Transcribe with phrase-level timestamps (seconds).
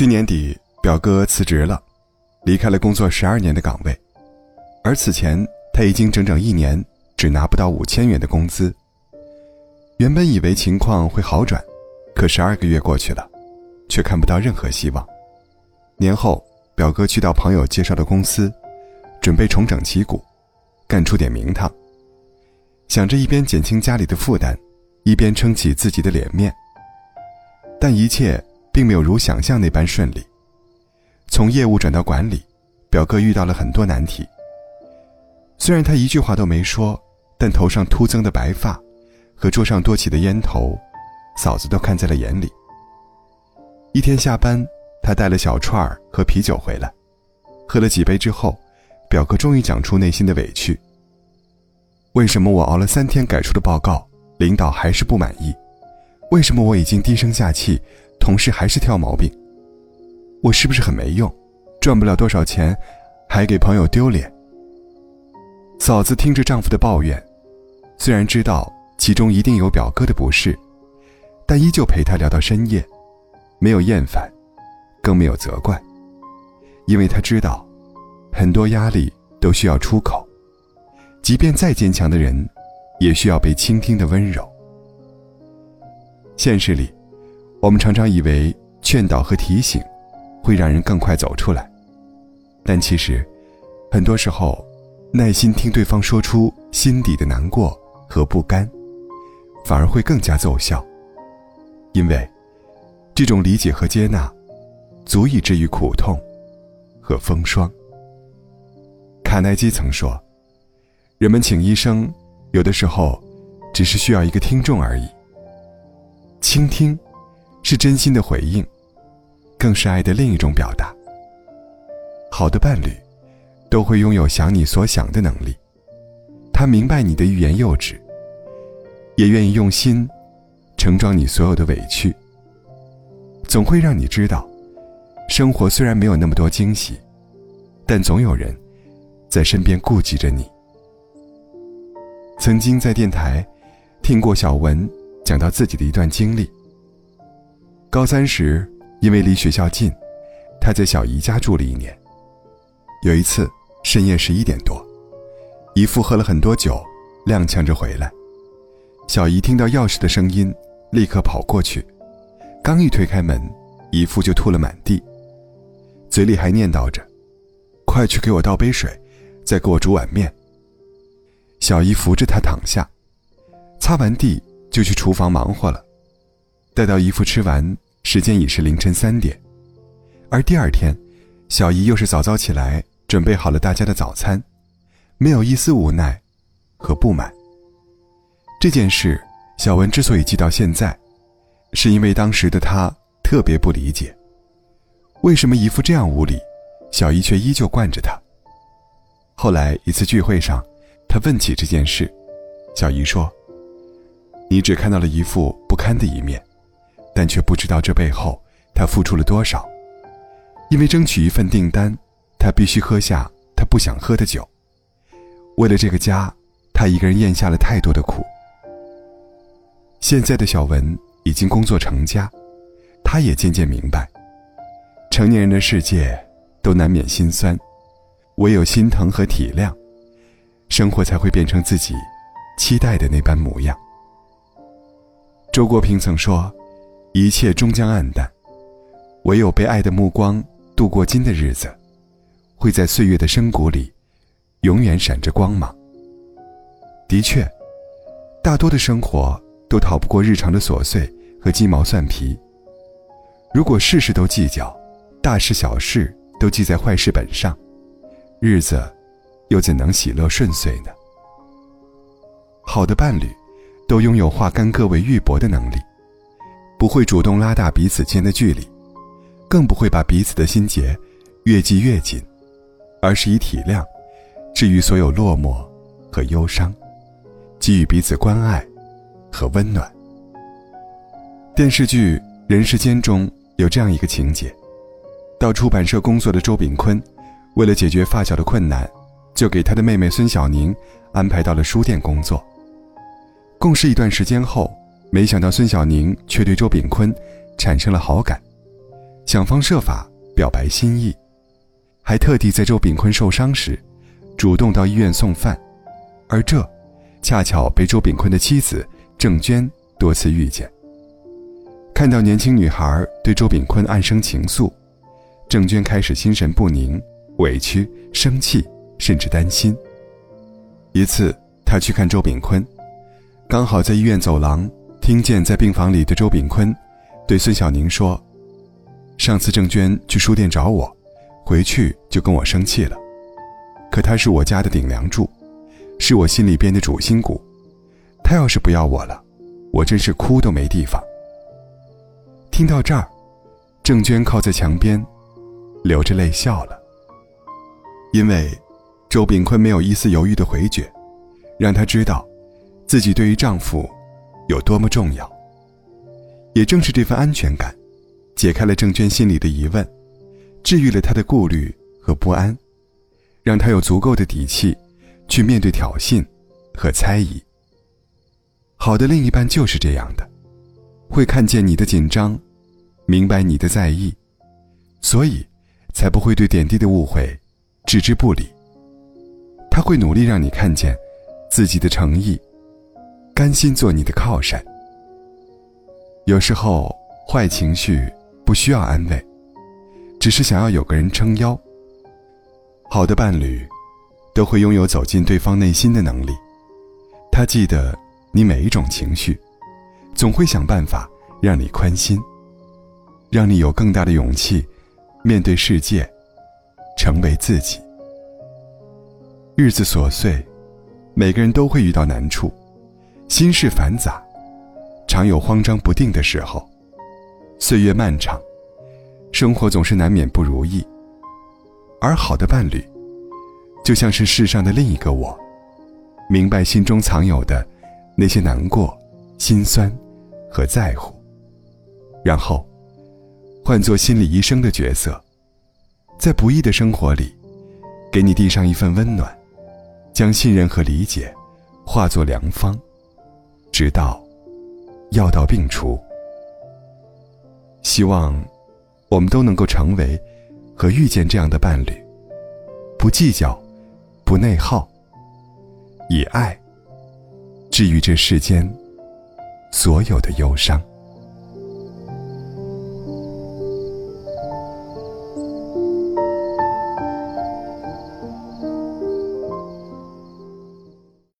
[0.00, 1.78] 去年底，表哥辞职了，
[2.46, 3.94] 离开了工作十二年的岗位，
[4.82, 6.82] 而此前他已经整整一年
[7.18, 8.74] 只拿不到五千元的工资。
[9.98, 11.62] 原本以为情况会好转，
[12.16, 13.28] 可十二个月过去了，
[13.90, 15.06] 却看不到任何希望。
[15.98, 16.42] 年后，
[16.74, 18.50] 表哥去到朋友介绍的公司，
[19.20, 20.24] 准备重整旗鼓，
[20.88, 21.70] 干出点名堂。
[22.88, 24.56] 想着一边减轻家里的负担，
[25.04, 26.50] 一边撑起自己的脸面。
[27.78, 30.24] 但一切并没有如想象那般顺利。
[31.28, 32.42] 从业务转到管理，
[32.88, 34.26] 表哥遇到了很多难题。
[35.58, 37.00] 虽然他一句话都没说，
[37.38, 38.80] 但头上突增的白发，
[39.34, 40.78] 和桌上多起的烟头，
[41.36, 42.48] 嫂子都看在了眼里。
[43.92, 44.66] 一天下班。
[45.02, 46.92] 他带了小串儿和啤酒回来，
[47.66, 48.54] 喝了几杯之后，
[49.08, 50.78] 表哥终于讲出内心的委屈。
[52.12, 54.06] 为什么我熬了三天改出的报告，
[54.38, 55.54] 领导还是不满意？
[56.30, 57.80] 为什么我已经低声下气，
[58.20, 59.28] 同事还是挑毛病？
[60.42, 61.28] 我是不是很没用，
[61.80, 62.76] 赚不了多少钱，
[63.28, 64.32] 还给朋友丢脸？
[65.80, 67.20] 嫂子听着丈夫的抱怨，
[67.96, 70.56] 虽然知道其中一定有表哥的不是，
[71.46, 72.84] 但依旧陪他聊到深夜，
[73.58, 74.30] 没有厌烦。
[75.02, 75.82] 更没有责怪，
[76.86, 77.66] 因为他知道，
[78.30, 80.28] 很多压力都需要出口，
[81.22, 82.46] 即便再坚强的人，
[83.00, 84.46] 也需要被倾听的温柔。
[86.36, 86.92] 现实里，
[87.60, 89.82] 我们常常以为劝导和提醒，
[90.42, 91.70] 会让人更快走出来，
[92.64, 93.26] 但其实，
[93.92, 94.64] 很多时候，
[95.12, 98.68] 耐心听对方说出心底的难过和不甘，
[99.64, 100.84] 反而会更加奏效，
[101.92, 102.28] 因为，
[103.14, 104.30] 这种理解和接纳。
[105.06, 106.16] 足以治愈苦痛
[107.00, 107.68] 和风霜。
[109.24, 110.16] 卡耐基曾说
[111.18, 112.08] ：“人们请医生，
[112.52, 113.20] 有的时候
[113.74, 115.08] 只是需要一个听众而已。
[116.40, 116.96] 倾听，
[117.62, 118.66] 是真心的回应，
[119.58, 120.94] 更是爱的另一种表达。
[122.30, 122.92] 好的伴侣，
[123.68, 125.54] 都会拥有想你所想的能力。
[126.52, 128.00] 他明白你的欲言又止，
[129.16, 130.08] 也愿意用心
[130.76, 132.14] 盛装你所有的委屈，
[133.48, 134.46] 总会让你知道。”
[135.28, 136.98] 生活虽然没有那么多惊喜，
[137.86, 138.52] 但总有人
[139.28, 140.44] 在身边顾及着你。
[142.40, 143.46] 曾经在电台
[144.02, 144.90] 听过小文
[145.24, 146.50] 讲到自己的一段经历。
[147.90, 148.64] 高三时，
[149.00, 149.92] 因为离学校近，
[150.60, 151.92] 他在小姨家住了一年。
[153.02, 153.50] 有一次
[153.82, 154.80] 深夜十一点多，
[155.74, 156.80] 姨父喝了很多酒，
[157.26, 158.08] 踉跄着回来。
[159.08, 160.54] 小姨听到钥匙的声音，
[160.92, 161.84] 立刻跑过去，
[162.62, 163.42] 刚一推开门，
[163.90, 165.02] 姨父就吐了满地。
[166.08, 167.04] 嘴里还念叨着
[167.84, 168.88] ：“快去给我倒杯水，
[169.44, 170.32] 再给我煮碗面。”
[171.58, 172.88] 小姨扶着他躺下，
[173.80, 174.40] 擦完地
[174.70, 175.84] 就去厨房忙活了。
[176.80, 179.38] 再到姨父吃完，时间已是凌晨三点。
[180.30, 180.96] 而第二天，
[181.50, 184.42] 小姨又是早早起来，准备好了大家的早餐，
[185.18, 186.18] 没有一丝无奈
[186.78, 187.30] 和不满。
[188.62, 189.22] 这件事，
[189.58, 190.98] 小文之所以记到现在，
[191.74, 192.90] 是因为当时的他
[193.22, 194.16] 特别不理解。
[195.20, 196.38] 为什么姨父这样无理，
[196.90, 198.18] 小姨却依旧惯着他？
[199.34, 200.64] 后来一次聚会上，
[201.06, 202.10] 他问起这件事，
[202.74, 203.30] 小姨说
[204.48, 206.42] ：“你只看到了姨父不堪的一面，
[207.20, 208.40] 但却不知道这背后
[208.74, 209.68] 他付出了多少。
[210.70, 211.94] 因为争取一份订单，
[212.38, 214.48] 他必须喝下他不想喝的酒。
[215.58, 216.34] 为了这个家，
[216.72, 218.24] 他一个人咽下了太多的苦。
[220.00, 222.26] 现在的小文已经工作成家，
[223.04, 224.08] 他也渐渐明白。”
[225.12, 226.18] 成年人的世界，
[226.62, 227.54] 都难免心酸，
[228.36, 229.70] 唯有心疼和体谅，
[230.70, 231.94] 生活才会变成自己
[232.56, 233.78] 期待的那般模样。
[235.52, 236.50] 周国平曾说
[237.12, 238.30] ：“一切终将黯淡，
[239.24, 240.42] 唯有被爱的目光
[240.76, 241.68] 度过今的日子，
[242.54, 243.92] 会在岁月的深谷里，
[244.60, 245.74] 永远闪着光芒。”
[247.08, 247.44] 的确，
[248.44, 251.12] 大多的生活都逃不过日常的琐碎
[251.42, 252.38] 和鸡毛蒜皮。
[253.52, 254.72] 如果事事都计较，
[255.20, 257.58] 大事小事都记在坏事本上，
[258.40, 258.80] 日子
[259.48, 260.92] 又怎能喜乐顺遂呢？
[262.62, 263.28] 好的伴侣，
[263.88, 265.74] 都拥有化干戈为玉帛的能力，
[266.80, 268.66] 不会主动拉大彼此间的距离，
[269.50, 270.98] 更不会把彼此的心结
[271.44, 272.18] 越系越紧，
[273.02, 273.84] 而是以体谅
[274.54, 275.62] 治愈所有落寞
[276.10, 276.74] 和忧伤，
[277.58, 278.66] 给予彼此关爱
[279.30, 279.92] 和温暖。
[281.54, 282.16] 电视剧
[282.48, 284.50] 《人世间》中有这样一个情节。
[285.38, 286.98] 到出版社工作的周炳坤，
[287.56, 288.90] 为了解决发小的困难，
[289.34, 290.74] 就给他的妹妹孙小宁
[291.12, 292.42] 安排到了书店工作。
[293.58, 294.74] 共事一段时间后，
[295.10, 297.12] 没想到孙小宁却对周炳坤
[297.58, 298.40] 产生了好感，
[299.26, 301.14] 想方设法表白心意，
[302.02, 303.78] 还特地在周炳坤受伤时，
[304.36, 305.60] 主动到医院送饭，
[306.28, 306.64] 而这，
[307.22, 308.86] 恰巧被周炳坤的妻子
[309.18, 309.68] 郑娟
[309.98, 310.70] 多次遇见。
[311.92, 314.72] 看到年轻女孩对周炳坤暗生情愫，
[315.48, 317.02] 郑娟开始心神不宁、
[317.38, 318.64] 委屈、生气，
[318.96, 319.76] 甚至担心。
[320.92, 321.36] 一次，
[321.66, 322.64] 她去看周炳坤，
[323.48, 326.74] 刚好在医院走廊听见在病房里的周炳坤
[327.26, 328.22] 对孙小宁说
[329.18, 330.96] ：“上次郑娟去书店找我，
[331.44, 332.96] 回去就跟我生气了。
[333.90, 335.28] 可她是我家的顶梁柱，
[335.98, 337.40] 是我心里边的主心骨，
[338.22, 339.20] 她要是不要我了，
[339.72, 341.02] 我真是哭都没地方。”
[342.52, 343.08] 听到这儿，
[343.82, 345.04] 郑娟靠在墙边，
[345.82, 346.78] 流着泪笑了。
[348.12, 348.50] 因为
[349.08, 350.92] 周炳坤没有一丝犹豫的回绝，
[351.58, 352.24] 让她知道
[352.86, 353.88] 自己对于丈夫
[354.50, 355.30] 有多么重要。
[356.54, 357.74] 也正是这份安全感，
[358.34, 359.88] 解开了郑娟心里的疑问，
[360.64, 362.56] 治愈了她的顾虑和不安，
[363.42, 364.76] 让她有足够的底气
[365.28, 366.24] 去面对挑衅
[366.74, 367.40] 和猜疑。
[368.76, 370.28] 好的另一半就是这样的，
[371.08, 372.38] 会看见你的紧张。
[373.06, 374.14] 明白你的在意，
[375.00, 375.44] 所以
[375.92, 377.28] 才不会对点滴的误会
[377.86, 378.46] 置之不理。
[379.68, 380.96] 他会努力让你看见
[381.50, 382.38] 自己的诚意，
[383.34, 384.62] 甘心做你的靠山。
[386.26, 386.94] 有时候
[387.28, 388.08] 坏情绪
[388.44, 389.26] 不需要安慰，
[390.18, 391.58] 只是想要有个人撑腰。
[392.90, 393.66] 好的伴侣
[394.34, 396.32] 都会拥有走进对方内心的能力，
[397.32, 397.96] 他记得
[398.32, 399.38] 你每一种情绪，
[400.14, 401.08] 总会想办法
[401.40, 402.20] 让你宽心。
[403.30, 404.66] 让你有更大的勇气
[405.22, 406.04] 面对世界，
[406.98, 407.78] 成为自己。
[409.54, 410.44] 日子琐碎，
[411.14, 412.52] 每个人都会遇到难处，
[413.30, 414.20] 心事繁杂，
[415.06, 416.68] 常有慌张不定的时候。
[417.60, 418.40] 岁月漫长，
[419.30, 420.84] 生活总是难免不如意。
[422.00, 422.84] 而好的伴侣，
[423.84, 425.38] 就像是世上的另一个我，
[426.28, 427.64] 明白心中藏有的
[428.16, 428.98] 那些难过、
[429.38, 429.90] 心酸
[430.50, 431.14] 和在乎，
[432.24, 432.66] 然后。
[433.62, 435.22] 换做心理医生的角色，
[436.18, 437.32] 在不易的生活里，
[438.10, 439.32] 给你递上一份温暖，
[440.12, 441.32] 将信任和理解
[441.86, 442.76] 化作良方，
[443.80, 444.22] 直到
[445.12, 445.98] 药到病除。
[447.80, 448.38] 希望
[449.08, 450.20] 我们都能够成为
[450.76, 451.92] 和遇见这样的伴侣，
[452.98, 453.58] 不计较，
[454.22, 454.86] 不内耗，
[456.10, 456.54] 以爱
[457.70, 458.70] 治愈这世间
[459.72, 460.78] 所有的忧伤。